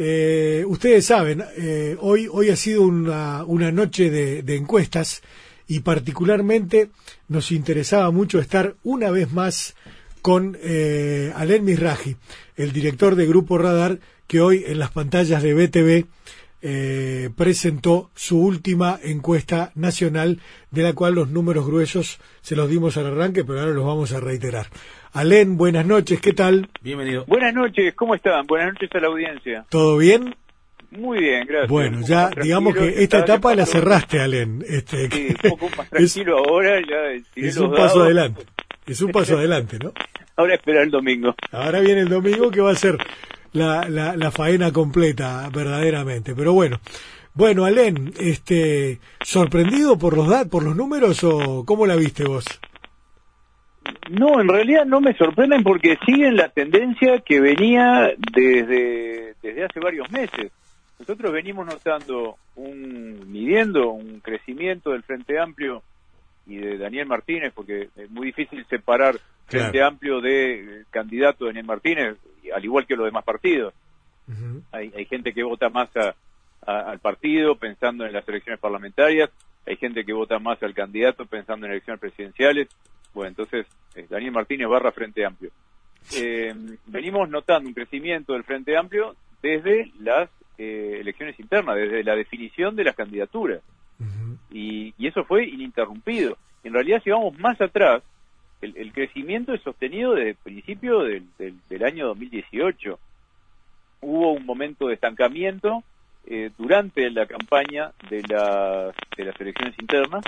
[0.00, 5.22] Eh, ustedes saben, eh, hoy, hoy ha sido una, una noche de, encuestas
[5.66, 6.90] y particularmente
[7.26, 9.74] nos interesaba mucho estar una vez más
[10.22, 12.16] con eh, Alen Misraji,
[12.54, 13.98] el director de Grupo Radar,
[14.28, 16.06] que hoy en las pantallas de BTV
[16.62, 20.40] eh, presentó su última encuesta nacional,
[20.70, 24.12] de la cual los números gruesos se los dimos al arranque, pero ahora los vamos
[24.12, 24.68] a reiterar.
[25.12, 26.68] Alén, buenas noches, ¿qué tal?
[26.82, 27.24] Bienvenido.
[27.26, 28.46] Buenas noches, ¿cómo están?
[28.46, 29.64] Buenas noches a la audiencia.
[29.70, 30.34] ¿Todo bien?
[30.90, 31.70] Muy bien, gracias.
[31.70, 34.62] Bueno, ya digamos que esta etapa la cerraste, Alén.
[34.66, 38.44] Este, sí, un poco más tranquilo ahora, ya Es un paso adelante,
[38.86, 39.92] es un paso adelante, ¿no?
[40.36, 41.34] Ahora espera el domingo.
[41.52, 42.98] Ahora viene el domingo que va a ser
[43.52, 46.34] la, la, la faena completa, verdaderamente.
[46.34, 46.80] Pero bueno,
[47.34, 52.44] bueno, Alén, este, ¿sorprendido por los, por los números o cómo la viste vos?
[54.10, 59.80] No, en realidad no me sorprenden porque siguen la tendencia que venía desde, desde hace
[59.80, 60.50] varios meses.
[60.98, 65.82] Nosotros venimos notando un, midiendo un crecimiento del Frente Amplio
[66.46, 72.16] y de Daniel Martínez, porque es muy difícil separar Frente Amplio de candidato Daniel Martínez,
[72.54, 73.74] al igual que los demás partidos.
[74.72, 75.90] hay, hay gente que vota más
[76.62, 79.30] al partido pensando en las elecciones parlamentarias,
[79.66, 82.68] hay gente que vota más al candidato pensando en elecciones presidenciales,
[83.18, 83.66] bueno, entonces,
[83.96, 85.50] eh, Daniel Martínez barra Frente Amplio.
[86.14, 86.54] Eh,
[86.86, 92.76] venimos notando un crecimiento del Frente Amplio desde las eh, elecciones internas, desde la definición
[92.76, 93.60] de las candidaturas.
[94.52, 96.38] y, eso fue ininterrumpido.
[96.62, 98.04] En realidad, si vamos más atrás,
[98.60, 102.98] el, crecimiento es sostenido desde el principio del, del, año 2018.
[104.02, 105.82] Hubo un momento de estancamiento
[106.56, 110.24] durante la campaña de, de las elecciones internas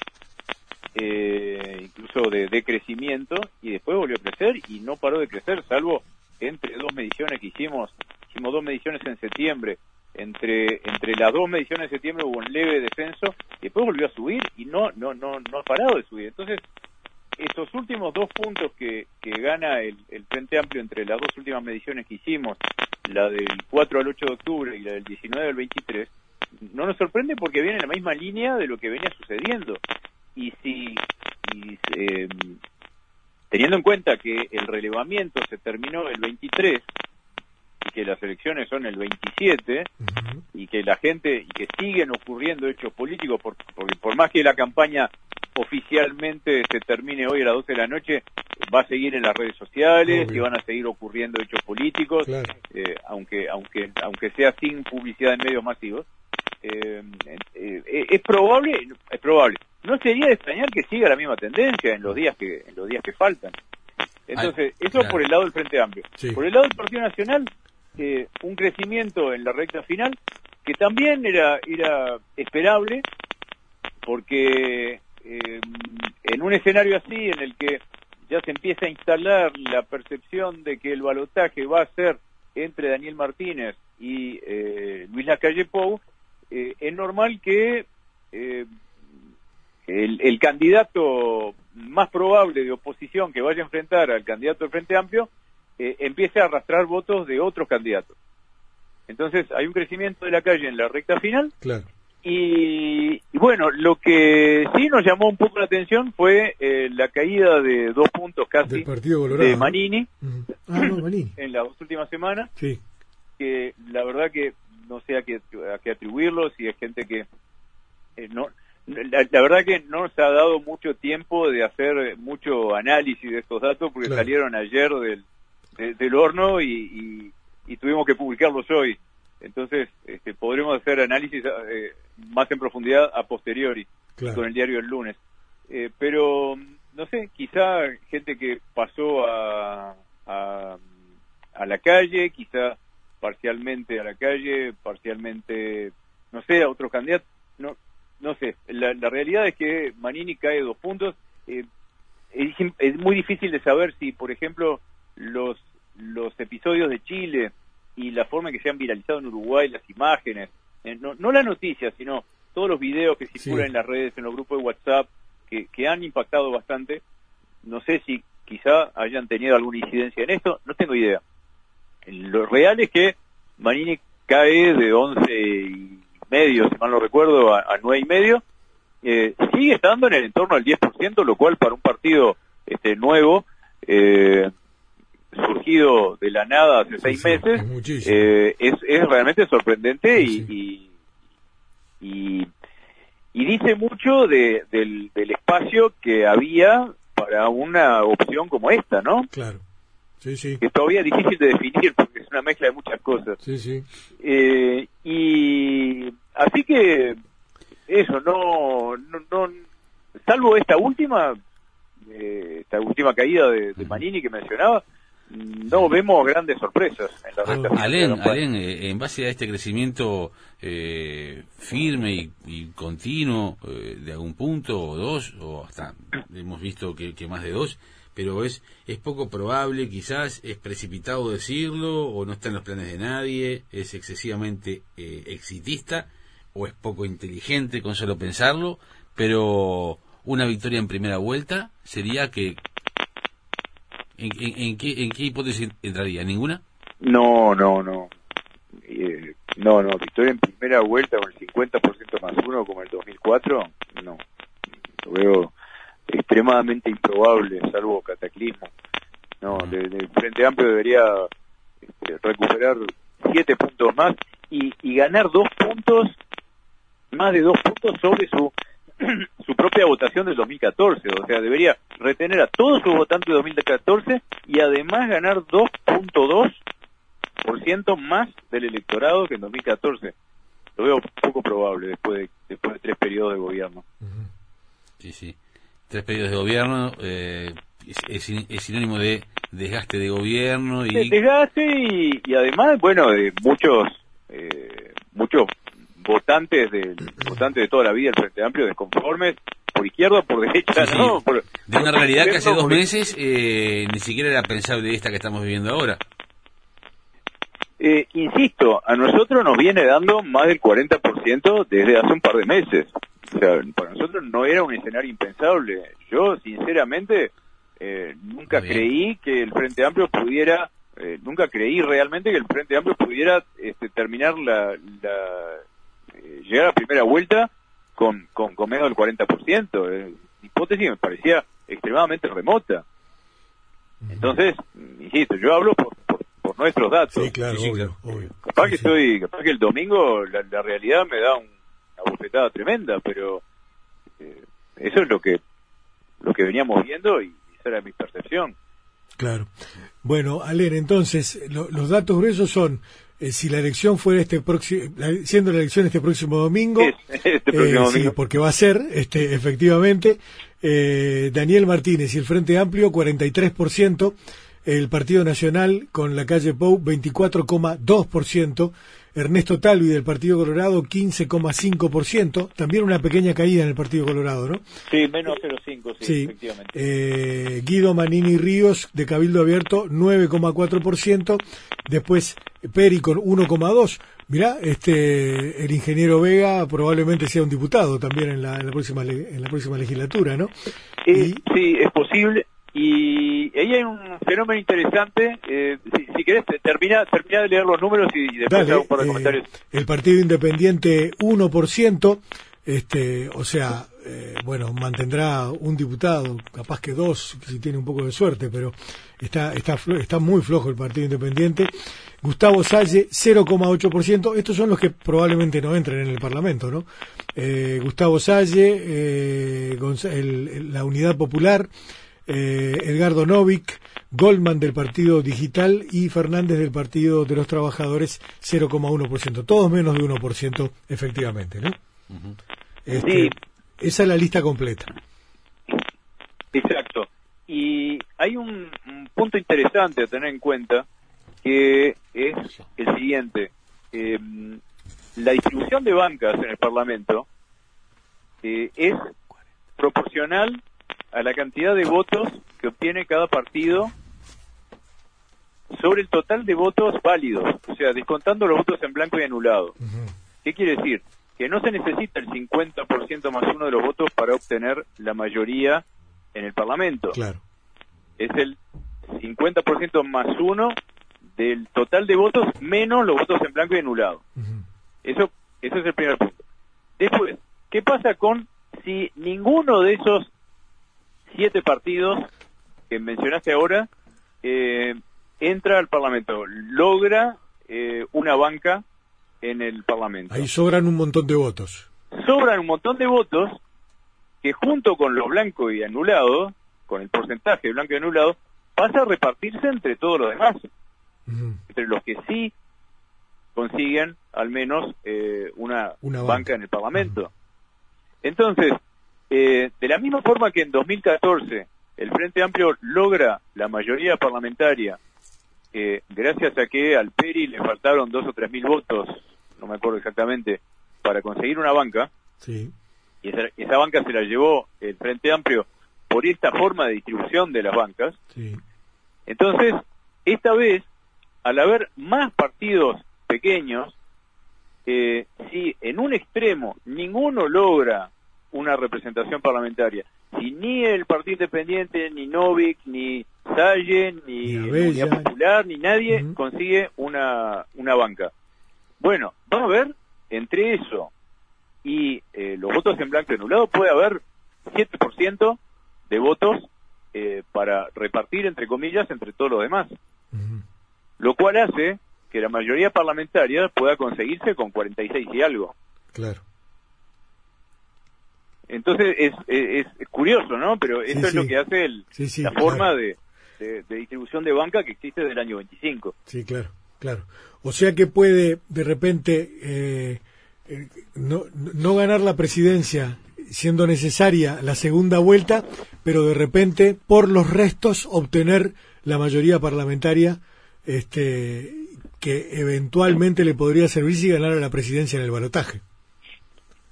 [0.94, 5.62] eh, incluso de, de, crecimiento, y después volvió a crecer y no paró de crecer,
[5.68, 6.02] salvo
[6.40, 7.90] entre dos mediciones que hicimos,
[8.30, 9.78] hicimos dos mediciones en septiembre,
[10.14, 14.10] entre, entre las dos mediciones de septiembre hubo un leve descenso, y después volvió a
[14.10, 16.28] subir y no, no, no, no ha parado de subir.
[16.28, 16.58] Entonces,
[17.38, 21.62] estos últimos dos puntos que, que gana el, el Frente Amplio entre las dos últimas
[21.62, 22.58] mediciones que hicimos,
[23.12, 26.08] la del 4 al 8 de octubre y la del 19 al 23,
[26.74, 29.76] no nos sorprende porque viene en la misma línea de lo que venía sucediendo
[30.34, 30.94] y si
[31.96, 32.28] em,
[33.48, 36.80] teniendo en cuenta que el relevamiento se terminó el 23
[37.86, 39.84] y que las elecciones son el 27
[40.54, 44.44] y que la gente y que siguen ocurriendo hechos políticos por, porque por más que
[44.44, 45.10] la campaña
[45.56, 48.22] oficialmente se termine hoy a las 12 de la noche
[48.72, 52.94] va a seguir en las redes sociales y van a seguir ocurriendo hechos políticos eh,
[53.08, 56.06] aunque aunque aunque sea sin publicidad en medios masivos.
[56.62, 57.02] Eh,
[57.54, 62.02] eh, es probable es probable no sería de extrañar que siga la misma tendencia en
[62.02, 63.52] los días que en los días que faltan.
[64.26, 66.04] Entonces, eso por el lado del Frente Amplio.
[66.34, 67.44] Por el lado del Partido Nacional,
[67.98, 70.16] eh, un crecimiento en la recta final
[70.64, 73.02] que también era era esperable
[74.00, 75.60] porque eh,
[76.22, 77.80] en un escenario así en el que
[78.28, 82.18] ya se empieza a instalar la percepción de que el balotaje va a ser
[82.54, 86.00] entre Daniel Martínez y eh, Luis Lacalle Pou,
[86.50, 87.86] eh, es normal que
[89.86, 95.28] el, candidato más probable de oposición que vaya a enfrentar al candidato del Frente Amplio
[95.78, 98.16] eh, empiece a arrastrar votos de otros candidatos.
[99.08, 101.52] Entonces hay un crecimiento de la calle en la recta final.
[101.60, 101.84] Claro.
[102.22, 107.62] Y, bueno, lo que sí nos llamó un poco la atención fue eh, la caída
[107.62, 112.50] de dos puntos casi de Manini, ah, Manini, en las dos últimas semanas.
[112.56, 112.78] Sí.
[113.38, 114.52] Que la verdad que
[114.86, 115.40] no sé a qué,
[115.74, 117.24] a qué atribuirlo, si es gente que
[118.16, 118.48] eh, no
[118.86, 123.62] la, verdad que no se ha dado mucho tiempo de hacer mucho análisis de estos
[123.62, 125.24] datos porque salieron ayer del,
[125.96, 127.32] del horno y,
[127.80, 128.98] tuvimos que publicarlos hoy.
[129.40, 131.92] Entonces, este, podremos hacer análisis eh,
[132.28, 133.86] más en profundidad a posteriori
[134.34, 135.16] con el diario el lunes.
[135.70, 136.56] Eh, pero,
[136.94, 137.80] no sé, quizá
[138.10, 139.94] gente que pasó a,
[140.26, 140.76] a,
[141.54, 142.76] a la calle, quizá
[143.20, 145.92] parcialmente a la calle, parcialmente,
[146.32, 147.28] no sé, a otros candidatos.
[147.58, 147.76] No,
[148.20, 151.14] no sé, la, realidad es que Manini cae dos puntos.
[151.46, 151.64] Eh,
[152.32, 154.80] es, muy difícil de saber si, por ejemplo,
[155.16, 155.58] los,
[155.98, 157.52] los episodios de Chile
[157.96, 160.48] y la forma en que se han viralizado en Uruguay las imágenes,
[160.84, 162.24] eh, no, no la noticia, sino
[162.54, 165.08] todos los videos que circulan en las redes, en los grupos de WhatsApp,
[165.48, 167.02] que, que han impactado bastante.
[167.62, 171.20] No sé si quizá hayan tenido alguna incidencia en esto, no tengo idea.
[172.06, 173.14] Lo real es que
[173.58, 175.99] Manini cae de 11 y
[176.30, 178.42] medio, si mal no recuerdo, a, nueve y medio,
[179.02, 182.36] eh, sigue estando en el entorno del 10%, lo cual para un partido
[182.66, 183.44] este nuevo,
[183.86, 184.50] eh,
[185.32, 187.62] surgido de la nada hace seis meses,
[188.06, 190.90] eh, es, es, realmente sorprendente y,
[192.00, 192.46] y,
[193.32, 199.22] y, dice mucho de, del, del espacio que había para una opción como esta, ¿no?
[199.30, 199.60] Claro.
[200.20, 200.56] Sí, sí.
[200.58, 203.38] Que todavía es difícil de definir porque es una mezcla de muchas cosas.
[203.40, 203.82] Sí, sí.
[204.22, 207.16] Eh, y así que
[207.88, 209.52] eso, no, no, no
[210.24, 211.34] salvo esta última,
[212.10, 214.84] eh, esta última caída de, de Manini que mencionaba,
[215.30, 221.44] no vemos grandes sorpresas en la recta Alén, eh, en base a este crecimiento eh,
[221.56, 225.94] firme y, continuo eh, de algún punto o dos, o hasta
[226.34, 227.78] hemos visto que, más de dos,
[228.20, 232.92] pero es, es poco probable, quizás es precipitado decirlo, o no está en los planes
[232.92, 236.06] de nadie, es excesivamente exitista,
[236.52, 238.78] o es poco inteligente con solo pensarlo,
[239.14, 242.56] pero una victoria en primera vuelta sería que
[244.18, 244.28] ¿En,
[244.76, 246.22] qué, ¿En, qué, hipótesis entraría?
[246.22, 246.60] ¿Ninguna?
[246.98, 248.10] No, no, no.
[248.82, 249.96] Eh, no, no.
[249.98, 253.62] Victoria en primera vuelta con el 50% más uno como el 2004,
[254.04, 254.18] no.
[255.06, 255.52] Lo veo
[256.12, 258.68] extremadamente improbable, salvo cataclismo.
[259.40, 261.02] No, el Frente Amplio debería
[261.80, 262.76] este, recuperar
[263.32, 264.14] siete puntos más
[264.50, 266.08] y, y ganar dos puntos,
[267.10, 268.52] más de dos puntos sobre su
[269.46, 274.22] su propia votación del 2014, o sea, debería retener a todos sus votantes de 2014
[274.46, 280.12] y además ganar 2.2% más del electorado que en 2014.
[280.76, 283.84] Lo veo poco probable después de, después de tres periodos de gobierno.
[284.98, 285.36] Sí, sí.
[285.90, 287.52] Tres periodos de gobierno eh,
[288.08, 288.22] es,
[288.62, 291.10] sinónimo de desgaste de gobierno y...
[291.10, 293.88] Desgaste y, y además, bueno, de muchos...
[294.28, 295.48] Eh, muchos
[295.96, 296.94] votantes de
[297.28, 299.36] votantes de toda la vida del Frente Amplio desconformes
[299.72, 301.22] por izquierda por derecha, ¿no?
[301.66, 305.42] de una realidad que hace dos meses eh, ni siquiera era pensable esta que estamos
[305.42, 305.98] viviendo ahora.
[307.78, 312.44] Eh, insisto, a nosotros nos viene dando más del 40% desde hace un par de
[312.44, 312.86] meses.
[313.34, 315.92] O sea, para nosotros no era un escenario impensable.
[316.10, 317.30] Yo, sinceramente,
[317.78, 320.70] eh, nunca creí que el Frente Amplio pudiera,
[321.22, 324.76] nunca creí realmente que el Frente Amplio pudiera este, terminar la,
[326.14, 327.50] eh, llegar a la primera vuelta
[327.94, 329.68] con, con, menos del 40%.
[329.90, 332.84] Eh, hipótesis me parecía extremadamente remota.
[334.08, 334.54] Entonces,
[334.98, 335.94] insisto, yo hablo por,
[336.40, 337.22] por, nuestros datos.
[337.22, 337.58] Sí, claro,
[338.42, 341.34] Capaz que estoy, capaz que el domingo la, realidad me da
[342.04, 343.42] una tremenda, pero
[344.18, 344.44] eh,
[344.76, 345.40] eso es lo que
[346.22, 348.54] lo que veníamos viendo y esa era mi percepción.
[349.16, 349.48] Claro.
[350.02, 352.80] Bueno, Aler, entonces, los datos gruesos son
[353.20, 354.94] eh, si la elección fuera este próximo,
[355.24, 358.12] siendo la elección este próximo domingo, este próximo eh, domingo.
[358.14, 360.18] porque va a ser, este, efectivamente,
[360.62, 364.14] eh, Daniel Martínez y el Frente Amplio 43%,
[364.64, 368.72] el Partido Nacional con la calle Pou 24,2%,
[369.14, 374.60] Ernesto Talvi del Partido Colorado 15,5%, también una pequeña caída en el Partido Colorado, ¿no?
[374.90, 376.72] Sí, menos 0,5, sí, efectivamente.
[376.74, 381.38] Eh, Guido Manini Ríos de Cabildo Abierto 9,4%,
[381.88, 382.36] después
[382.72, 383.98] Peri con 1,2%.
[384.28, 389.02] Mirá, este, el ingeniero Vega probablemente sea un diputado también en la, en la próxima
[389.02, 390.46] en la próxima legislatura, ¿no?
[391.04, 392.46] Sí, sí, es posible.
[392.72, 395.38] Y ahí hay un fenómeno interesante.
[395.48, 398.98] Eh, si, si, querés, termina, termina de leer los números y después hago un par
[398.98, 399.48] de eh, comentarios.
[399.72, 402.18] El Partido Independiente 1%,
[402.64, 408.04] este, o sea, eh, bueno, mantendrá un diputado, capaz que dos, si tiene un poco
[408.04, 408.72] de suerte, pero
[409.18, 411.66] está, está, está muy flojo el Partido Independiente.
[412.22, 414.36] Gustavo Salle, 0,8%.
[414.36, 416.84] Estos son los que probablemente no entren en el Parlamento, ¿no?
[417.82, 421.66] Gustavo Salle, la Unidad Popular,
[422.32, 423.80] eh, Edgardo Novik,
[424.12, 430.00] Goldman del Partido Digital y Fernández del Partido de los Trabajadores 0,1%, todos menos de
[430.00, 431.70] 1% efectivamente, ¿no?
[432.84, 433.30] Este,
[433.80, 434.86] esa es la lista completa.
[436.52, 437.08] Exacto.
[437.48, 438.70] Y hay un,
[439.12, 440.86] punto interesante a tener en cuenta
[441.42, 442.36] que es
[442.76, 443.50] el siguiente.
[443.90, 444.60] Em,
[445.16, 447.26] la distribución de bancas en el Parlamento
[448.44, 448.94] eh, es
[449.76, 450.62] proporcional
[451.12, 452.28] a la cantidad de votos
[452.60, 453.90] que obtiene cada partido
[455.80, 459.74] sobre el total de votos válidos, o sea, descontando los votos en blanco y anulado.
[460.44, 461.02] ¿Qué quiere decir?
[461.38, 465.84] Que no se necesita el 50% más uno de los votos para obtener la mayoría
[466.34, 467.10] en el Parlamento.
[467.12, 467.40] Claro.
[468.18, 468.56] Es el
[469.08, 470.70] 50% más uno
[471.36, 474.22] del total de votos menos los votos en blanco y anulado.
[475.02, 475.30] Eso,
[475.62, 476.44] eso es el primer punto.
[476.98, 477.38] Después,
[477.70, 478.46] ¿qué pasa con
[478.84, 480.30] si ninguno de esos
[481.34, 482.18] siete partidos
[482.88, 483.88] que mencionaste ahora
[484.42, 484.94] eh,
[485.38, 487.36] entra al Parlamento, logra
[487.68, 488.84] eh, una banca
[489.40, 490.34] en el Parlamento.
[490.34, 491.90] Ahí sobran un montón de votos.
[492.26, 493.50] Sobran un montón de votos
[494.42, 496.52] que junto con los blancos y anulados,
[496.86, 498.36] con el porcentaje de blanco y anulado,
[498.74, 500.56] pasa a repartirse entre todos los demás.
[501.68, 502.52] Entre los que sí
[503.54, 506.54] consiguen al menos eh, una, banca.
[506.54, 507.30] en el Parlamento.
[508.22, 508.72] Entonces,
[509.30, 514.98] eh, de la misma forma que en 2014 el Frente Amplio logra la mayoría parlamentaria,
[515.72, 519.08] eh, gracias a que al PERI le faltaron dos o tres mil votos,
[519.60, 520.60] no me acuerdo exactamente,
[521.02, 522.70] para conseguir una banca, sí.
[523.22, 525.66] y esa, esa, banca se la llevó el Frente Amplio
[526.08, 528.14] por esta forma de distribución de las bancas.
[528.34, 528.56] Sí.
[529.26, 529.74] Entonces,
[530.24, 530.82] esta vez,
[531.44, 533.94] al haber más partidos pequeños,
[534.86, 538.10] eh, si en un extremo ninguno logra
[538.52, 540.04] una representación parlamentaria,
[540.38, 546.90] si ni el Partido Independiente, ni Novik, ni Salle, ni, ni Popular, ni nadie consigue
[546.96, 548.32] una, una banca.
[548.98, 549.94] Bueno, vamos a ver,
[550.30, 551.10] entre eso
[551.82, 554.20] y eh, los votos en blanco y anulado puede haber
[554.74, 555.58] 7%
[556.10, 556.62] de votos
[557.14, 559.88] eh, para repartir, entre comillas, entre todos los demás.
[561.18, 561.98] Lo cual hace
[562.30, 565.74] que la mayoría parlamentaria pueda conseguirse con 46 y algo.
[566.12, 566.40] Claro.
[568.70, 570.78] Entonces es, es, curioso, ¿no?
[570.78, 572.04] Pero eso es lo que hace el,
[572.38, 573.16] la forma de,
[573.58, 576.14] de, distribución de banca que existe desde el año 25.
[576.24, 577.26] Sí, claro, claro.
[577.62, 580.20] O sea que puede de repente eh,
[580.68, 583.18] eh, no, no ganar la presidencia
[583.50, 585.64] siendo necesaria la segunda vuelta,
[586.04, 588.72] pero de repente por los restos obtener
[589.04, 590.40] la mayoría parlamentaria
[590.86, 591.74] este
[592.20, 595.80] que eventualmente le podría servir si ganara la presidencia en el balotaje.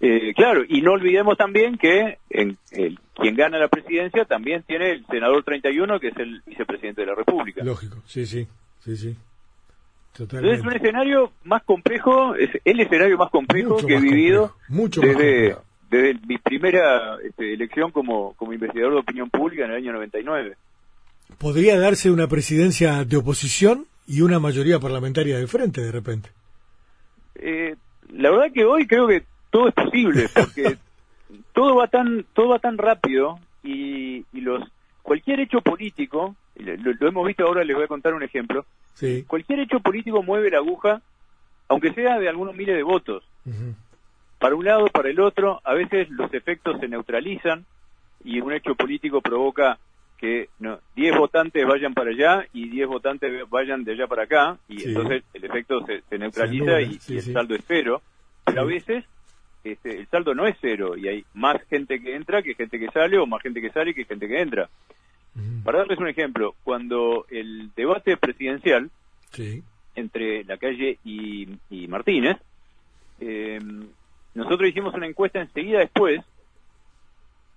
[0.01, 2.57] Eh, claro, y no olvidemos también que el,
[3.15, 7.15] quien gana la presidencia también tiene el senador 31, que es el vicepresidente de la
[7.15, 7.65] República.
[7.65, 8.47] Lógico, sí, sí,
[8.81, 9.17] sí, sí.
[10.19, 15.01] Entonces es un escenario más complejo, es el escenario más complejo que he vivido mucho
[15.01, 15.57] desde,
[15.91, 20.57] desde mi primera este, elección como, como investigador de opinión pública en el año 99.
[21.39, 26.31] ¿Podría darse una presidencia de oposición y una mayoría parlamentaria de frente de repente.
[27.35, 27.77] Eh,
[28.11, 30.77] la verdad que hoy creo que todo es posible porque
[31.53, 34.63] todo va tan todo va tan rápido y, los
[35.03, 38.65] cualquier hecho político lo, hemos visto ahora les voy a contar un ejemplo.
[38.95, 39.25] Sí.
[39.27, 41.03] cualquier hecho político mueve la aguja
[41.69, 43.23] aunque sea de algunos miles de votos.
[44.39, 47.65] Para un lado para el otro a veces los efectos se neutralizan
[48.25, 49.79] y un hecho político provoca
[50.19, 54.59] que no, 10 votantes vayan para allá y 10 votantes vayan de allá para acá
[54.69, 58.03] y entonces el efecto se, neutraliza y, el saldo es cero,
[58.45, 59.05] pero a veces
[59.65, 62.89] este, el saldo no es cero y hay más gente que entra que gente que
[62.89, 64.69] sale o más gente que sale que gente que entra.
[65.63, 68.91] Para darles un ejemplo, cuando el debate presidencial
[69.95, 71.47] entre la calle y,
[71.89, 72.39] Martínez,
[73.21, 73.61] eh,
[74.35, 76.23] nosotros hicimos una encuesta enseguida después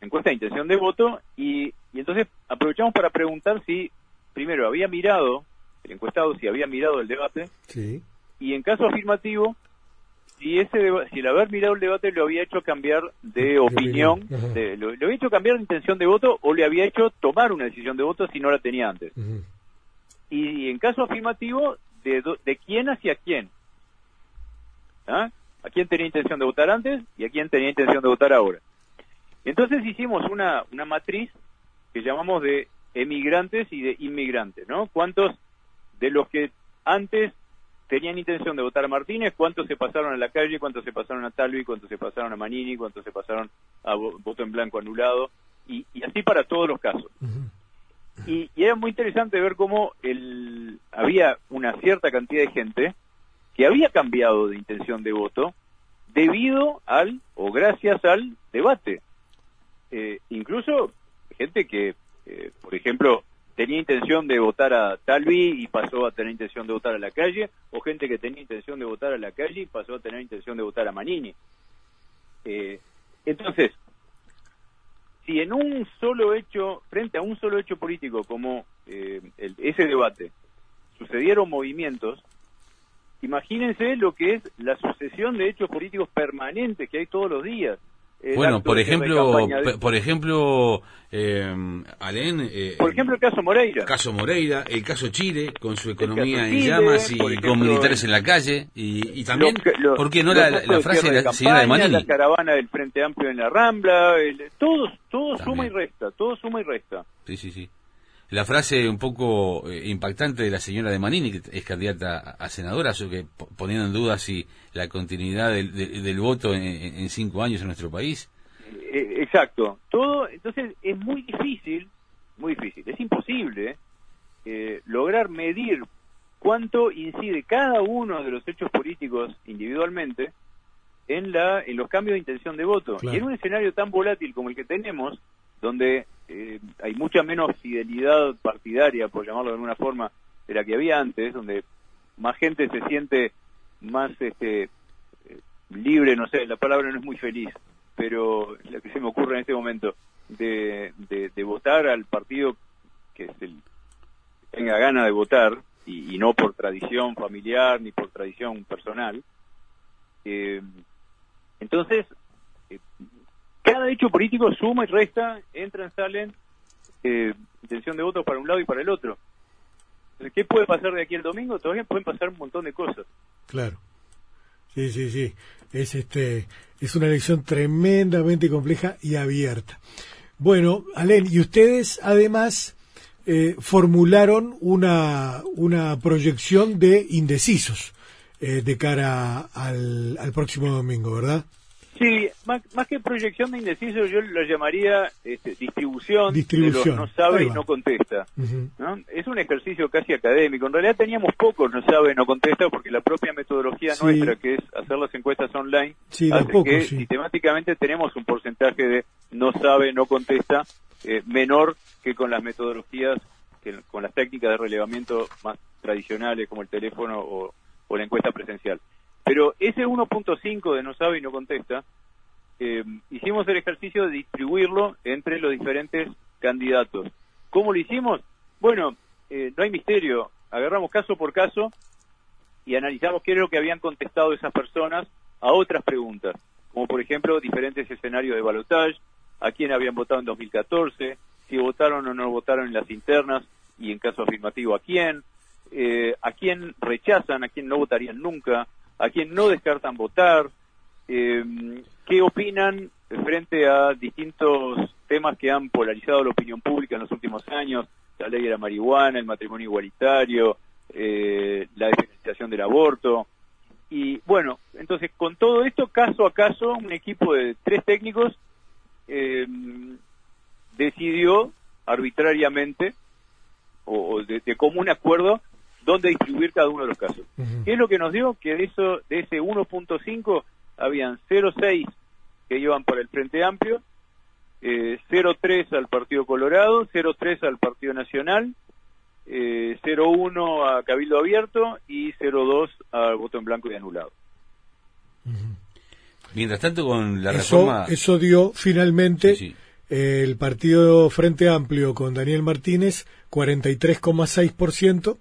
[0.02, 3.92] encuesta de intención de voto y, y entonces aprovechamos para preguntar si
[4.34, 5.46] primero había mirado
[5.84, 7.50] el encuestado si había mirado el debate
[8.40, 9.56] y en caso afirmativo
[10.42, 14.76] si ese si el haber mirado el debate lo había hecho cambiar de opinión de,
[14.76, 17.96] lo, había hecho cambiar de intención de voto o le había hecho tomar una decisión
[17.96, 19.14] de voto si no la tenía antes.
[20.30, 23.50] Y, en caso afirmativo de, de quién hacia quién.
[25.08, 25.30] ¿Ah?
[25.64, 28.60] a quién tenía intención de votar antes y a quién tenía intención de votar ahora
[29.46, 31.32] entonces hicimos una, una matriz
[31.94, 34.88] que llamamos de emigrantes y de inmigrantes, ¿no?
[34.88, 35.36] ¿Cuántos
[36.00, 36.52] de los que
[36.86, 37.34] antes
[37.92, 41.26] tenían intención de votar a Martínez, cuántos se pasaron a la calle, cuántos se pasaron
[41.26, 43.50] a Talvi, cuántos se pasaron a Manini, cuántos se pasaron
[43.84, 45.30] a voto en blanco anulado,
[45.68, 47.12] y, así para todos los casos.
[48.26, 52.96] y, y, era muy interesante ver cómo el, había una cierta cantidad de gente
[53.56, 55.54] que había cambiado de intención de voto
[56.14, 59.02] debido al o gracias al debate.
[59.92, 60.94] Eh, incluso
[61.38, 61.96] gente que,
[62.26, 66.74] eh, por ejemplo, tenía intención de votar a Talvi y pasó a tener intención de
[66.74, 69.66] votar a la calle, o gente que tenía intención de votar a la calle y
[69.66, 71.34] pasó a tener intención de votar a Manini.
[72.46, 72.80] Eh,
[73.26, 73.72] entonces,
[75.26, 80.32] si en un solo hecho, frente a un solo hecho político como ese debate,
[80.98, 82.22] sucedieron movimientos,
[83.22, 87.80] imagínense lo que es la sucesión de hechos políticos permanentes que hay todos los días.
[88.36, 89.48] Bueno, por ejemplo,
[89.80, 92.50] por ejemplo, eh, Alén.
[92.52, 93.86] Eh, por ejemplo, el caso Moreira.
[93.86, 98.24] Caso Moreira, el caso Chile, con su economía en llamas y con militares en la
[98.24, 98.68] calle.
[98.76, 99.56] Y, también,
[99.96, 101.90] ¿por qué no la, frase de la señora de Manini?
[101.90, 104.16] La caravana del Frente Amplio en la Rambla,
[104.58, 107.04] todo, todo suma y resta, todo suma y resta.
[107.26, 107.70] Sí, sí, sí.
[108.32, 112.50] La frase un poco eh, impactante de la señora de Manini, que es candidata a,
[112.50, 113.26] senadora, que
[113.58, 118.32] poniendo en duda si la continuidad del, del, voto en, cinco años en nuestro país.
[118.94, 119.80] Eh, exacto.
[119.90, 121.90] Todo, entonces es muy difícil,
[122.38, 123.78] muy difícil, es imposible
[124.46, 125.84] eh, lograr medir
[126.40, 130.32] cuánto incide cada uno de los hechos políticos individualmente
[131.10, 132.96] en, la, en los cambios de intención de voto.
[133.02, 135.20] Y en un escenario tan volátil como el que tenemos,
[135.62, 140.12] donde eh, hay mucha menos fidelidad partidaria, por llamarlo de alguna forma,
[140.48, 141.64] de la que había antes, donde
[142.18, 143.34] más gente se siente
[143.82, 147.50] más este, eh, libre, no sé, la palabra no es muy feliz,
[147.96, 149.96] pero lo que se me ocurre en este momento,
[150.30, 152.56] de, de, votar al partido
[153.14, 153.58] que es el,
[154.52, 159.22] tenga ganas de votar, y, no por tradición familiar ni por tradición personal,
[160.24, 160.62] eh,
[161.60, 162.06] entonces,
[162.70, 162.80] eh,
[163.62, 166.34] cada hecho político suma y resta, entran, salen,
[167.04, 169.18] eh, intención de voto para un lado y para el otro.
[170.36, 171.58] ¿Qué puede pasar de aquí el domingo?
[171.58, 173.06] Todavía pueden pasar un montón de cosas.
[173.48, 173.78] Claro.
[174.76, 175.34] Sí, sí, sí.
[175.74, 176.48] Es este
[176.80, 179.80] es una elección tremendamente compleja y abierta.
[180.38, 182.76] Bueno, Alen, y ustedes además
[183.26, 187.94] eh, formularon una, una proyección de indecisos.
[188.44, 191.46] Eh, de cara al, próximo domingo, ¿verdad?
[192.02, 197.08] Sí, más, que proyección de indeciso, yo lo llamaría este, distribución, distribución, de los no
[197.16, 198.26] sabe y no contesta.
[199.14, 200.66] Es un ejercicio casi académico.
[200.66, 204.56] En realidad teníamos pocos no sabe y no contesta porque la propia metodología nuestra, que
[204.56, 210.08] es hacer las encuestas online, hace que sistemáticamente tenemos un porcentaje de no sabe, no
[210.08, 210.64] contesta
[211.04, 213.20] eh, menor que con las metodologías,
[213.64, 217.54] que con las técnicas de relevamiento más tradicionales como el teléfono o,
[217.88, 218.80] o la encuesta presencial.
[219.24, 221.84] Pero ese 1.5 de no sabe y no contesta,
[222.60, 226.10] eh, hicimos el ejercicio de distribuirlo entre los diferentes
[226.40, 227.08] candidatos.
[227.50, 228.22] ¿Cómo lo hicimos?
[228.60, 228.96] Bueno,
[229.30, 230.32] eh, no hay misterio.
[230.52, 231.72] Agarramos caso por caso
[232.66, 235.08] y analizamos qué es lo que habían contestado esas personas
[235.40, 236.36] a otras preguntas,
[236.74, 239.00] como por ejemplo diferentes escenarios de balotage,
[239.40, 241.18] a quién habían votado en 2014,
[241.50, 243.44] si votaron o no votaron en las internas
[243.80, 245.24] y en caso afirmativo a quién,
[245.72, 248.68] eh, a quién rechazan, a quién no votarían nunca,
[249.02, 250.50] a quién no descartan votar,
[251.08, 251.44] eh,
[252.06, 252.92] qué opinan
[253.24, 257.88] frente a distintos temas que han polarizado la opinión pública en los últimos años,
[258.20, 260.58] la ley de la marihuana, el matrimonio igualitario,
[260.94, 263.28] eh, la diferenciación del aborto.
[263.90, 268.38] Y bueno, entonces con todo esto, caso a caso, un equipo de tres técnicos
[270.78, 271.52] decidió
[271.86, 272.94] arbitrariamente
[273.86, 275.42] o, de, común acuerdo
[275.86, 277.26] dónde distribuir cada uno de los casos.
[277.66, 278.36] ¿Qué es lo que nos dio?
[278.40, 280.44] Que de, eso, de ese 1.5
[280.78, 281.86] habían 0.6
[282.50, 283.82] que iban por el Frente Amplio,
[284.62, 288.54] eh, 0.3 al Partido Colorado, 0.3 al Partido Nacional,
[289.26, 294.12] eh, 0.1 a Cabildo Abierto y 0.2 al voto en blanco y anulado.
[296.34, 297.86] Mientras tanto, con la eso, reforma...
[297.88, 299.56] Eso dio finalmente
[299.90, 305.18] el Partido Frente Amplio con Daniel Martínez 43,6%,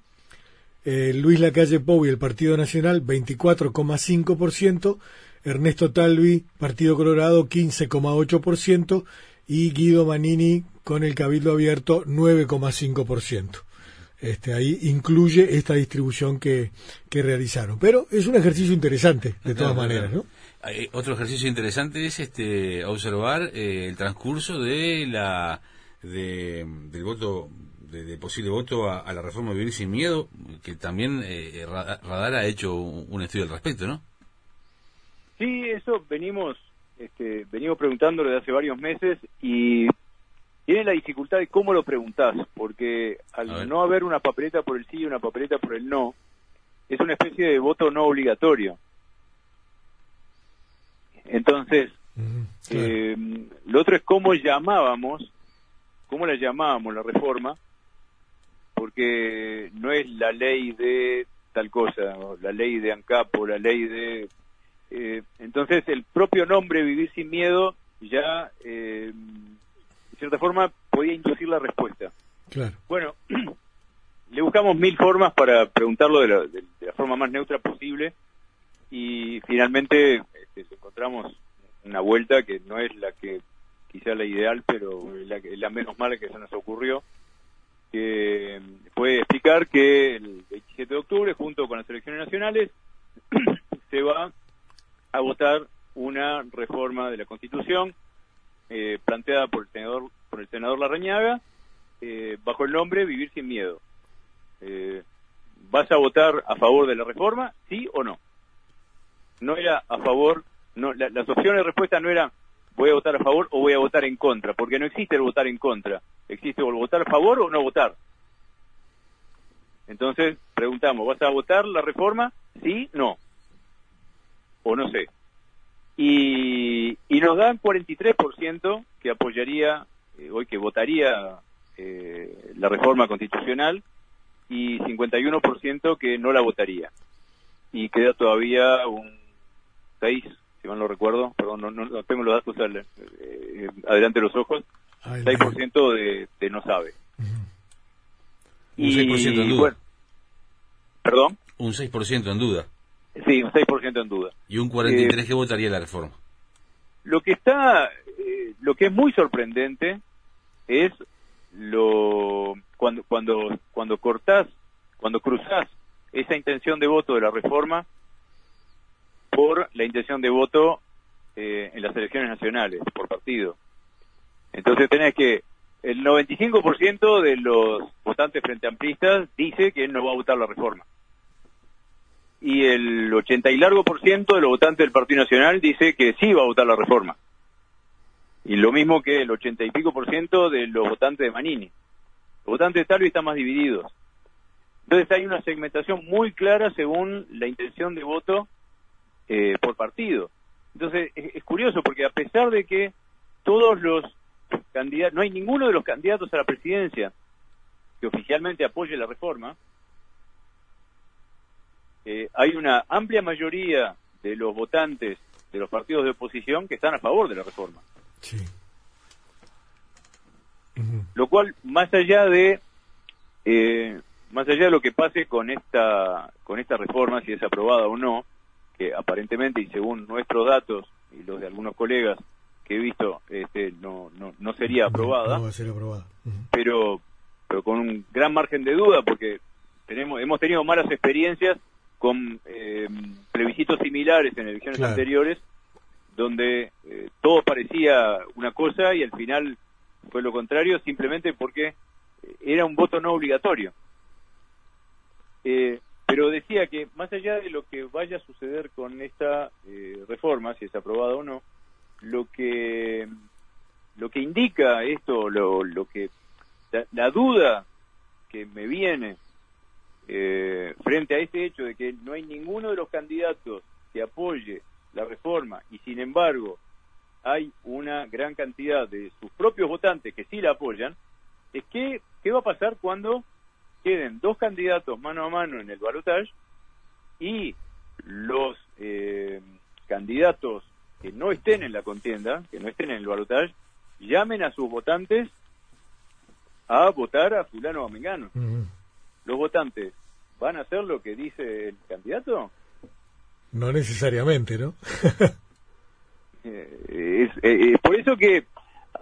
[0.84, 4.98] eh, Luis Lacalle Pou y el Partido Nacional 24,5%,
[5.44, 9.04] Ernesto Talvi, Partido Colorado 15,8%
[9.46, 13.62] y Guido Manini con el Cabildo Abierto 9,5%.
[14.20, 16.72] Este, ahí incluye esta distribución que,
[17.08, 17.78] que realizaron.
[17.78, 20.26] Pero es un ejercicio interesante, de todas maneras, ¿no?
[20.92, 25.62] otro ejercicio interesante es este observar eh, el transcurso de la
[26.02, 27.48] de, del voto
[27.90, 30.29] de, posible voto a, la reforma de Vivir sin Miedo,
[30.62, 34.00] que también eh, Radar ha hecho un, estudio al respecto, ¿no?
[35.38, 36.57] Sí, eso venimos,
[36.98, 39.88] este, venimos preguntándolo desde hace varios meses y
[40.66, 44.87] tiene la dificultad de cómo lo preguntás, porque al no haber una papeleta por el
[44.87, 46.14] sí y una papeleta por el no,
[46.88, 48.79] es una especie de voto no obligatorio.
[51.24, 51.90] Entonces,
[52.70, 53.16] eh,
[53.66, 55.33] lo otro es cómo llamábamos,
[56.09, 57.57] cómo la llamábamos la reforma,
[58.80, 63.84] porque no es la ley de tal cosa, la ley de ANCAP o la ley
[63.84, 64.28] de...
[64.90, 71.46] Eh, entonces el propio nombre Vivir sin Miedo ya, eh, de cierta forma, podía inducir
[71.46, 72.10] la respuesta.
[72.48, 72.72] Claro.
[72.88, 73.14] Bueno,
[74.30, 78.14] le buscamos mil formas para preguntarlo de la, de, la forma más neutra posible
[78.90, 80.22] y finalmente
[80.56, 81.36] este, encontramos
[81.84, 83.42] una vuelta que no es la que
[83.92, 87.02] quizá la ideal, pero la, la menos mala que se nos ocurrió
[87.92, 88.61] que
[88.94, 92.70] puede explicar que el 27 de octubre, junto con las elecciones nacionales,
[93.90, 94.33] se va
[95.12, 97.94] a votar una reforma de la Constitución
[98.68, 101.40] eh, planteada por el senador por el senador Larrañaga
[102.00, 103.81] eh, bajo el nombre Vivir sin Miedo.
[104.61, 105.03] Eh,
[105.70, 107.53] ¿Vas a votar a favor de la reforma?
[107.68, 108.18] ¿Sí o no?
[109.40, 112.31] No era a favor, no, las opciones de respuesta no eran
[112.76, 115.22] voy a votar a favor o voy a votar en contra, porque no existe el
[115.22, 117.94] votar en contra, existe el votar a favor o no votar.
[119.88, 122.33] Entonces preguntamos, ¿vas a votar la reforma?
[122.62, 123.18] Sí, no.
[124.62, 125.06] O no sé.
[125.96, 129.85] Y, y nos dan 43% que apoyaría,
[130.18, 131.40] eh, hoy que votaría
[131.76, 133.83] eh, la reforma constitucional
[134.48, 136.90] y 51% que no la votaría.
[137.72, 139.18] Y queda todavía un
[140.00, 140.24] 6,
[140.61, 144.64] si mal no recuerdo, perdón, no, tengo los datos eh, adelante de los ojos,
[145.05, 146.92] 6% de, de no sabe.
[148.77, 149.77] Un 6% en duda.
[151.03, 151.38] ¿Perdón?
[151.59, 152.66] Un 6% en duda.
[153.27, 154.31] Sí, un 6% en duda.
[154.49, 156.12] Y un 43% eh, que votaría la reforma.
[157.05, 157.87] Lo que está,
[158.18, 160.01] eh, lo que es muy sorprendente
[160.68, 160.92] es
[161.59, 164.46] lo cuando cuando cuando cortás,
[164.99, 165.68] cuando cruzás
[166.12, 167.87] esa intención de voto de la reforma
[169.40, 170.81] por la intención de voto
[171.35, 173.57] eh, en las elecciones nacionales por partido.
[174.53, 175.40] Entonces tenés que
[175.83, 180.85] el 95% de los votantes frente amplistas dice que no va a votar la reforma.
[182.42, 186.12] Y el 80 y largo por ciento de los votantes del Partido Nacional dice que
[186.20, 187.16] sí va a votar la reforma.
[188.44, 191.70] Y lo mismo que el 80 y pico por ciento de los votantes de Manini.
[192.44, 193.90] Los votantes de Talvi están más divididos.
[194.83, 198.46] Entonces hay una segmentación muy clara según la intención de voto
[199.32, 200.28] eh, por partido.
[200.74, 202.92] Entonces es curioso porque a pesar de que
[203.44, 204.04] todos los
[205.12, 207.12] no hay ninguno de los candidatos a la presidencia
[208.00, 209.54] que oficialmente apoye la reforma.
[212.04, 215.18] Eh, hay una amplia mayoría de los votantes
[215.52, 217.80] de los partidos de oposición que están a favor de la reforma.
[221.14, 222.58] Lo cual, más allá de
[223.44, 224.00] eh,
[224.32, 227.96] más allá de lo que pase con esta con esta reforma, si es aprobada o
[227.96, 228.24] no,
[228.80, 232.18] que aparentemente y según nuestros datos y los de algunos colegas
[232.64, 235.36] que he visto este, no, no, no sería aprobada.
[235.36, 236.06] No va a ser aprobada.
[236.50, 236.98] pero,
[237.46, 239.38] pero con un gran margen de duda porque
[239.84, 241.58] tenemos hemos tenido malas experiencias
[241.98, 242.88] con eh,
[243.30, 245.36] plebiscitos similares en elecciones anteriores
[246.16, 249.58] donde eh, todo parecía una cosa y al final
[250.10, 251.74] fue lo contrario simplemente porque
[252.40, 253.74] era un voto no obligatorio.
[255.44, 255.80] Eh,
[256.11, 259.51] pero decía que más allá de lo que vaya a suceder con esta
[260.09, 261.42] reforma, si es aprobada o no,
[262.03, 263.09] lo que
[263.96, 266.11] lo que indica esto, lo, lo que
[266.92, 267.66] la, duda
[268.29, 269.16] que me viene
[270.09, 274.62] eh, frente a este hecho de que no hay ninguno de los candidatos que apoye
[274.94, 276.59] la reforma y sin embargo
[277.23, 280.96] hay una gran cantidad de sus propios votantes que sí la apoyan,
[281.53, 283.23] es que qué va a pasar cuando
[283.82, 286.30] queden dos candidatos mano a mano en el balotaje
[287.18, 287.54] y
[288.04, 289.40] los eh,
[289.86, 290.64] candidatos
[291.02, 293.54] que no estén en la contienda, que no estén en el balotaje,
[294.00, 295.28] llamen a sus votantes
[296.68, 298.30] a votar a fulano o a mengano.
[299.24, 299.92] ¿Los votantes
[300.38, 302.50] van a hacer lo que dice el candidato?
[303.52, 304.74] No necesariamente, ¿no?
[306.42, 308.46] Eh, es, eh, por eso que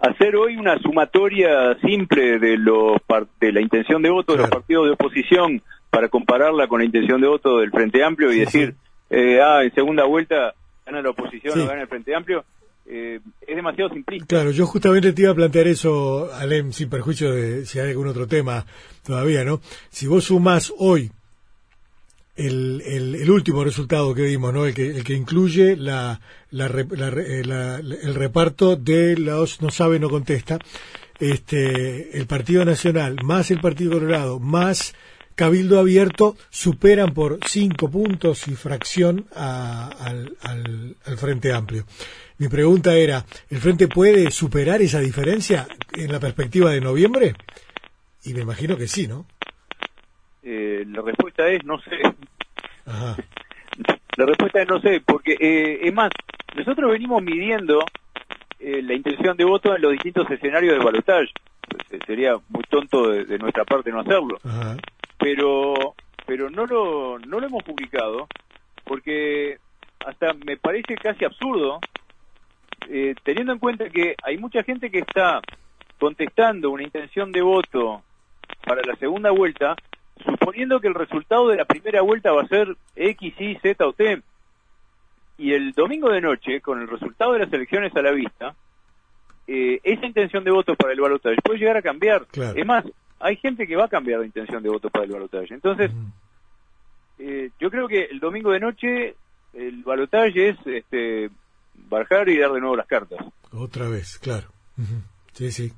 [0.01, 2.97] hacer hoy una sumatoria simple de los
[3.39, 7.19] de la intención de voto de los partidos de oposición para compararla con la intención
[7.21, 8.75] de voto del Frente Amplio y decir,
[9.09, 10.53] Eh, ah, en segunda vuelta
[10.85, 12.45] gana la oposición o gana el Frente Amplio,
[12.85, 14.27] eh, es demasiado simplista.
[14.27, 18.07] Claro, yo justamente te iba a plantear eso, Alem, sin perjuicio de si hay algún
[18.07, 18.65] otro tema
[19.03, 19.61] todavía, ¿no?
[19.89, 21.11] Si vos sumás hoy
[22.39, 24.65] el, el, último resultado que vimos, ¿no?
[24.65, 26.19] El que, el que incluye la,
[26.51, 30.57] la, eh, el reparto de los no sabe, no contesta,
[31.19, 34.95] este, el Partido Nacional, más el Partido Colorado, más
[35.35, 40.35] Cabildo Abierto superan por cinco puntos y fracción al,
[41.17, 41.85] Frente Amplio.
[42.37, 47.35] Mi pregunta era, ¿el Frente puede superar esa diferencia en la perspectiva de noviembre?
[48.25, 49.25] Y me imagino que sí, ¿no?
[50.43, 51.91] Eh, la respuesta es no sé.
[54.17, 56.09] La respuesta es no sé, porque eh, es más,
[56.55, 57.85] nosotros venimos midiendo
[58.59, 61.29] eh, la intención de voto en los distintos escenarios de balotaje.
[61.69, 64.37] Pues, sería muy tonto de, de, nuestra parte no hacerlo.
[64.43, 64.75] Ajá
[65.19, 65.93] pero
[66.25, 68.27] pero no lo no lo hemos publicado
[68.85, 69.59] porque
[70.03, 71.79] hasta me parece casi absurdo
[72.89, 75.41] eh, teniendo en cuenta que hay mucha gente que está
[75.99, 78.01] contestando una intención de voto
[78.65, 79.75] para la segunda vuelta
[80.23, 83.93] suponiendo que el resultado de la primera vuelta va a ser X, Y, Z o
[83.93, 84.21] T
[85.37, 88.55] y el domingo de noche con el resultado de las elecciones a la vista
[89.47, 92.27] eh, esa intención de voto para el balotaje puede llegar a cambiar.
[92.27, 92.55] Claro.
[92.55, 92.85] Es más,
[93.19, 95.55] hay gente que va a cambiar de intención de voto para el balotaje.
[95.55, 95.89] Entonces,
[97.17, 99.15] eh, yo creo que el domingo de noche
[99.53, 101.31] el balotaje es este,
[101.89, 103.25] bajar y dar de nuevo las cartas.
[103.51, 104.49] Otra vez, claro.
[105.33, 105.73] Sí, sí.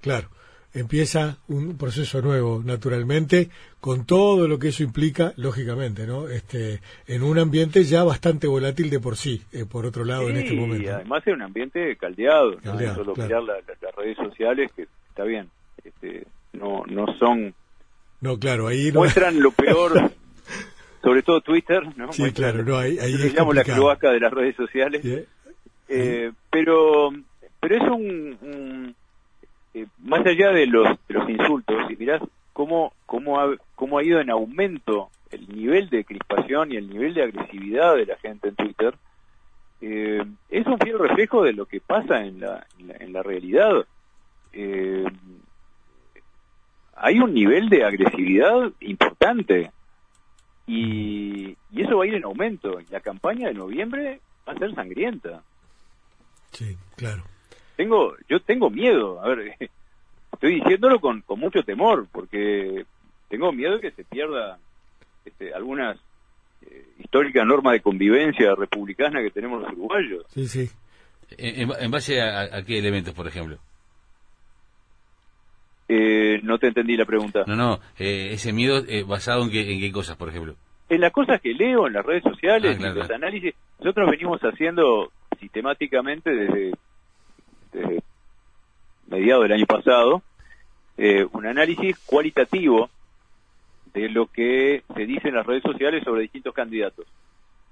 [0.00, 0.28] Claro.
[0.72, 6.28] Empieza un proceso nuevo, naturalmente, con todo lo que eso implica, lógicamente, ¿no?
[6.28, 10.36] Este, en un ambiente ya bastante volátil de por sí, eh, por otro lado, en
[10.36, 10.84] este momento.
[10.84, 12.60] Y además es un ambiente caldeado, ¿no?
[12.62, 13.28] Caldeado, solo claro.
[13.28, 15.48] mirar la- la- las redes sociales, que está bien,
[15.84, 17.52] este, no, no son,
[18.20, 19.00] No, claro, ahí no.
[19.00, 19.92] muestran lo peor,
[21.02, 22.12] sobre todo Twitter, ¿no?
[22.12, 25.04] Sí, Muestran- claro, no, ahí, ahí es llamo la cloaca de las redes sociales.
[25.04, 25.26] ¿Eh?
[25.88, 27.10] Eh, pero
[27.60, 28.94] pero es un, un-
[29.74, 34.04] eh, más allá de los de los insultos si mirás cómo cómo ha, cómo ha
[34.04, 38.48] ido en aumento el nivel de crispación y el nivel de agresividad de la gente
[38.48, 38.94] en Twitter
[39.80, 43.22] eh, es un fiel reflejo de lo que pasa en la en la, en la
[43.22, 43.86] realidad.
[44.52, 45.04] Eh,
[46.96, 49.70] hay un nivel de agresividad importante
[50.66, 52.78] y, y eso va a ir en aumento.
[52.90, 55.42] La campaña de noviembre va a ser sangrienta.
[56.52, 57.22] Sí, claro.
[57.80, 59.56] Tengo yo tengo miedo a ver
[60.32, 62.84] estoy diciéndolo con, con mucho temor porque
[63.28, 64.58] tengo miedo de que se pierda
[65.24, 65.96] este, algunas
[66.62, 70.68] eh, históricas normas de convivencia republicana que tenemos los uruguayos Sí, sí.
[71.38, 73.56] En, en- base a, a qué elementos, por ejemplo?
[75.88, 79.72] Eh, no te entendí la pregunta No, no, eh, ese miedo eh, basado en qué,
[79.72, 80.54] en qué cosas, por ejemplo.
[80.88, 83.14] en las cosas que leo en las redes sociales Ah, claro, en los claro.
[83.24, 86.72] análisis nosotros venimos haciendo sistemáticamente desde,
[87.72, 88.02] desde
[89.08, 90.22] mediados del año pasado
[90.96, 92.90] eh, un análisis cualitativo
[93.94, 97.06] de lo que se dice en las redes sociales sobre distintos candidatos.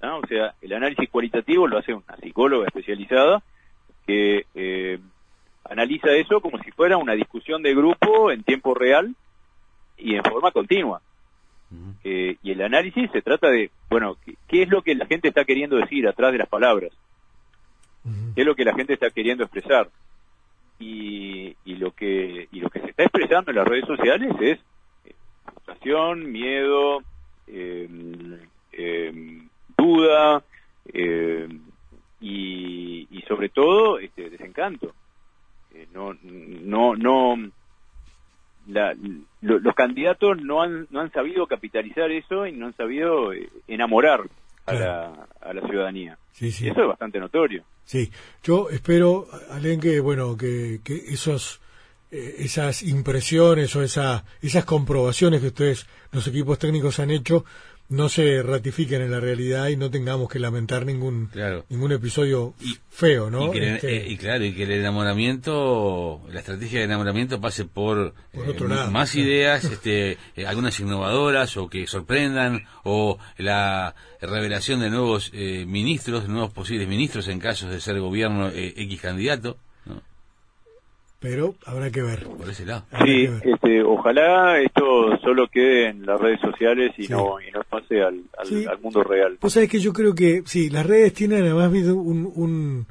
[0.01, 0.19] ¿no?
[0.19, 3.41] O sea, el análisis cualitativo lo hace una psicóloga especializada
[4.07, 4.99] que eh,
[5.63, 9.15] analiza eso como si fuera una discusión de grupo en tiempo real
[9.97, 11.01] y en forma continua.
[12.03, 15.27] Eh, y el análisis se trata de, bueno, ¿qué, qué es lo que la gente
[15.27, 16.91] está queriendo decir atrás de las palabras?
[18.09, 18.33] Ujú.
[18.35, 19.89] ¿Qué es lo que la gente está queriendo expresar?
[20.79, 24.59] Y, y lo que y lo que se está expresando en las redes sociales es
[25.05, 27.01] eh, frustración, miedo,
[27.47, 27.89] eh,
[28.71, 29.41] eh,
[29.77, 30.43] duda
[30.93, 31.49] eh,
[32.21, 34.93] y, y sobre todo este, desencanto.
[35.73, 37.35] Eh, no, no, no,
[38.67, 38.95] la-
[39.41, 43.49] lo- los candidatos no han, no han sabido capitalizar eso y no han sabido eh,
[43.67, 44.21] enamorar
[44.69, 46.17] a, la, a la ciudadanía.
[46.31, 46.65] Sí, sí.
[46.65, 47.63] Y eso es bastante notorio.
[47.83, 48.11] Sí,
[48.43, 51.59] yo espero, Alen, que bueno, que, que esos
[52.11, 57.45] eh, esas impresiones o esa, esas comprobaciones que ustedes, los equipos técnicos han hecho,
[57.89, 61.65] no se ratifiquen en la realidad y no tengamos que lamentar ningún Claro.
[61.69, 63.47] ningún episodio Y- feo, ¿no?
[63.47, 67.39] Y, que el- Este, eh, y claro, y que el enamoramiento, la estrategia de enamoramiento
[67.41, 69.27] pase por, Por eh, lado, más claro.
[69.27, 76.27] ideas, este, eh, algunas innovadoras o que sorprendan, o la revelación de nuevos eh, ministros,
[76.27, 79.57] nuevos posibles ministros en casos de ser gobierno eh, X candidato.
[81.19, 82.23] Pero habrá que ver.
[82.25, 82.85] por ese lado.
[83.03, 87.11] Sí, este, ojalá esto solo quede en las redes sociales y Sí.
[87.11, 88.65] no y no pase al, al, Sí.
[88.65, 89.37] al mundo real.
[89.41, 92.87] Vos sabés que yo creo que sí, las redes tienen además un, un,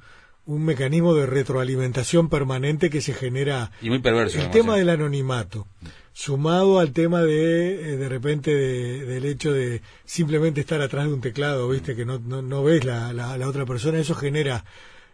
[0.47, 4.41] un mecanismo de retroalimentación permanente que se genera Y muy perverso.
[4.41, 4.81] el tema ¿eh?
[4.81, 5.67] del anonimato
[6.13, 11.13] sumado al tema de eh, de repente de- del hecho de simplemente estar atrás de
[11.15, 14.65] un teclado viste que no, no, no ves la, la, la otra persona eso genera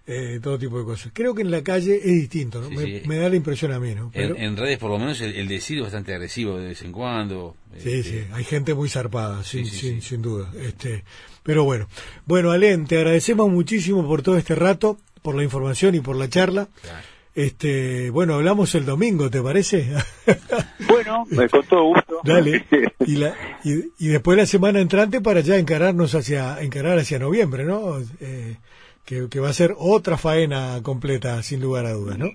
[0.07, 2.69] eh, todo tipo de cosas creo que en la calle es distinto ¿no?
[2.69, 3.03] Sí, me, sí.
[3.09, 4.11] me da la impresión a mí ¿no?
[4.13, 6.83] Pero- En, en redes, por lo menos, el, el decir es bastante agresivo de vez
[6.83, 7.57] en cuando.
[7.79, 10.09] Sí, este, sí, hay gente muy zarpada, sin, sí, sin, sí.
[10.11, 10.53] sin duda.
[10.61, 11.05] Este,
[11.43, 11.89] pero bueno,
[12.27, 16.29] bueno, Alen, te agradecemos muchísimo por todo este rato, por la información y por la
[16.29, 16.69] charla.
[16.83, 16.99] claro.
[17.37, 19.91] Este, bueno, hablamos el domingo, ¿te parece?
[20.89, 22.21] Bueno, con todo gusto.
[22.25, 22.65] Dale.
[23.07, 27.65] Y, la, y, y después la semana entrante para ya encararnos hacia, encarar hacia noviembre,
[27.65, 27.99] ¿no?
[28.21, 28.57] Eh,
[29.05, 32.31] que, que va a ser otra faena completa, sin lugar a dudas, ¿no?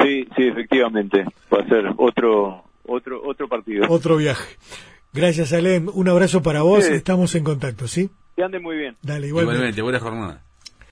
[0.00, 1.24] sí, sí, efectivamente.
[1.52, 3.86] Va a ser otro otro otro partido.
[3.88, 4.56] Otro viaje.
[5.12, 5.88] Gracias, Alen.
[5.92, 6.84] Un abrazo para vos.
[6.84, 6.94] Sí.
[6.94, 8.10] Estamos en contacto, ¿sí?
[8.36, 8.96] Que ande muy bien.
[9.02, 9.56] Dale, igualmente.
[9.56, 10.42] Igualmente, buena jornada.